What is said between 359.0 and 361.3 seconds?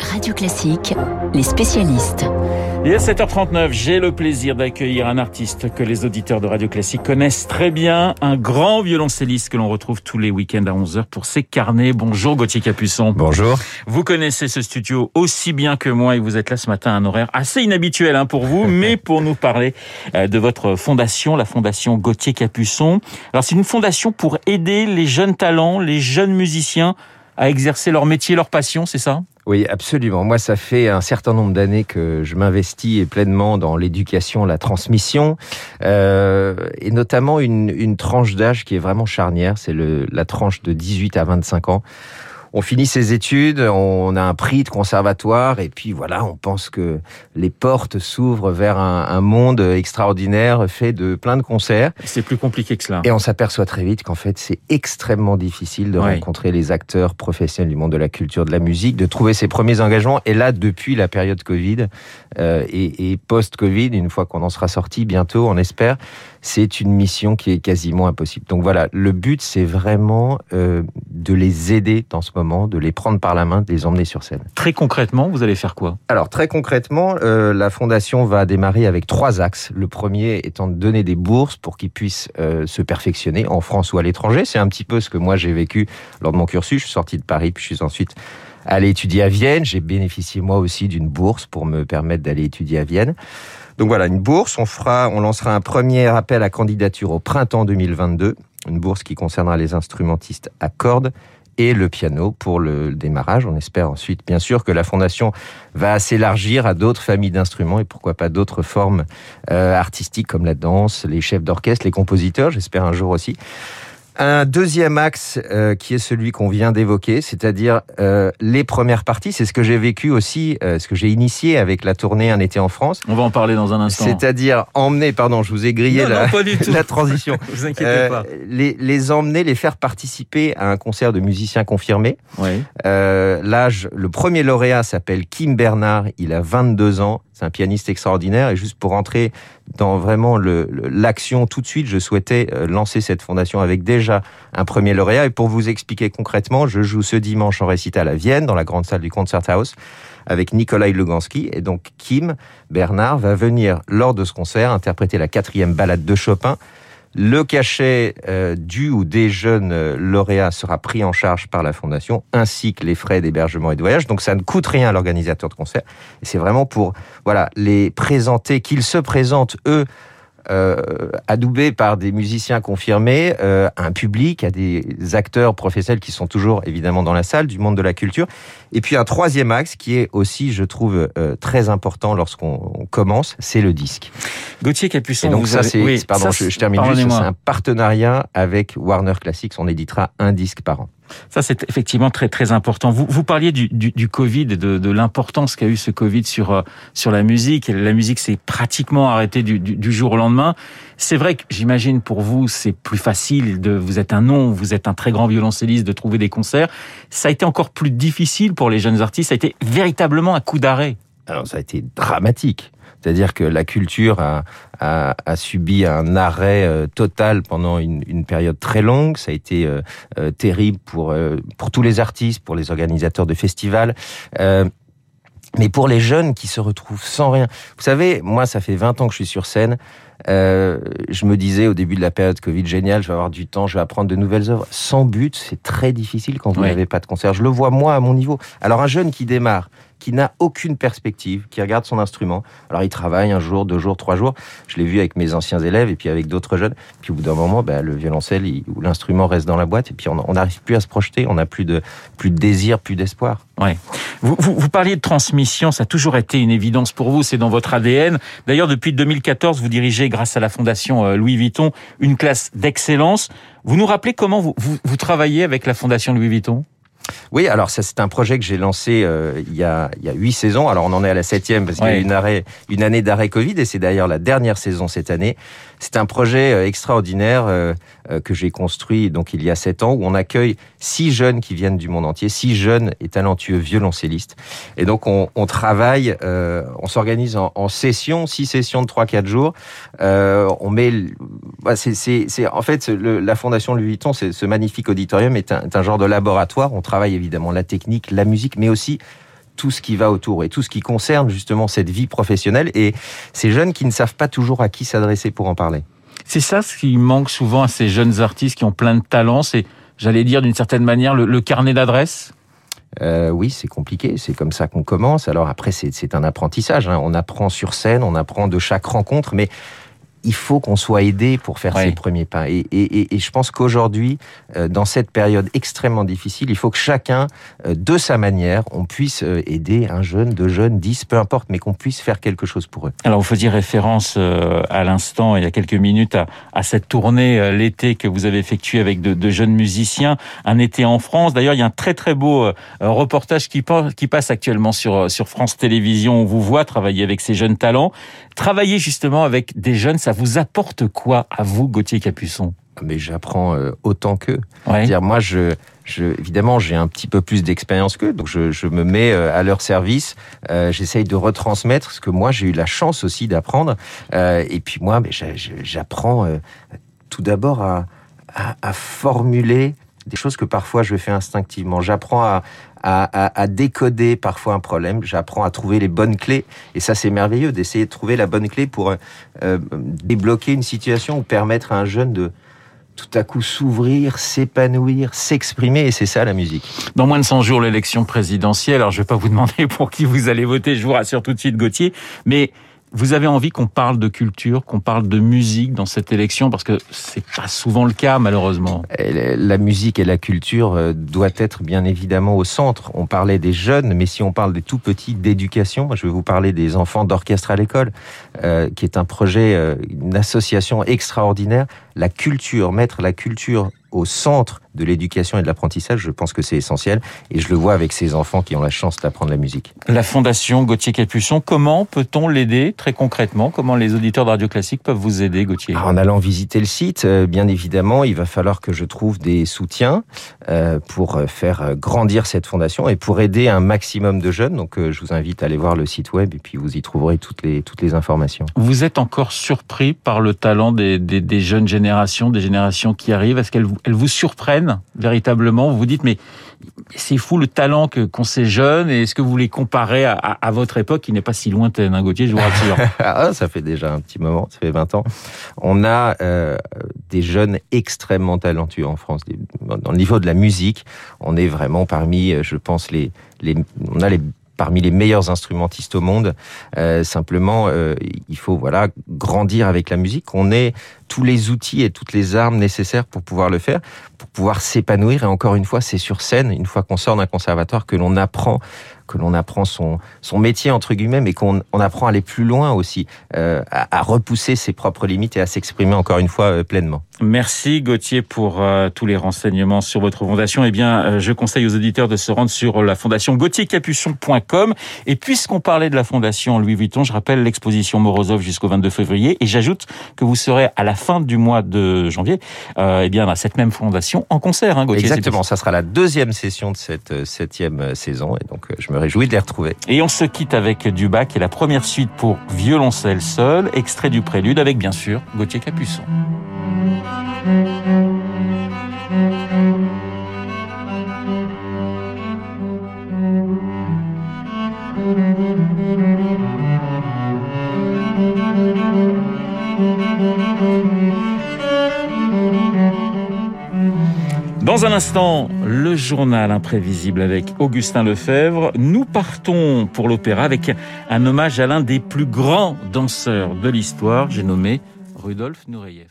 euh, à leur service. Euh, J'essaye de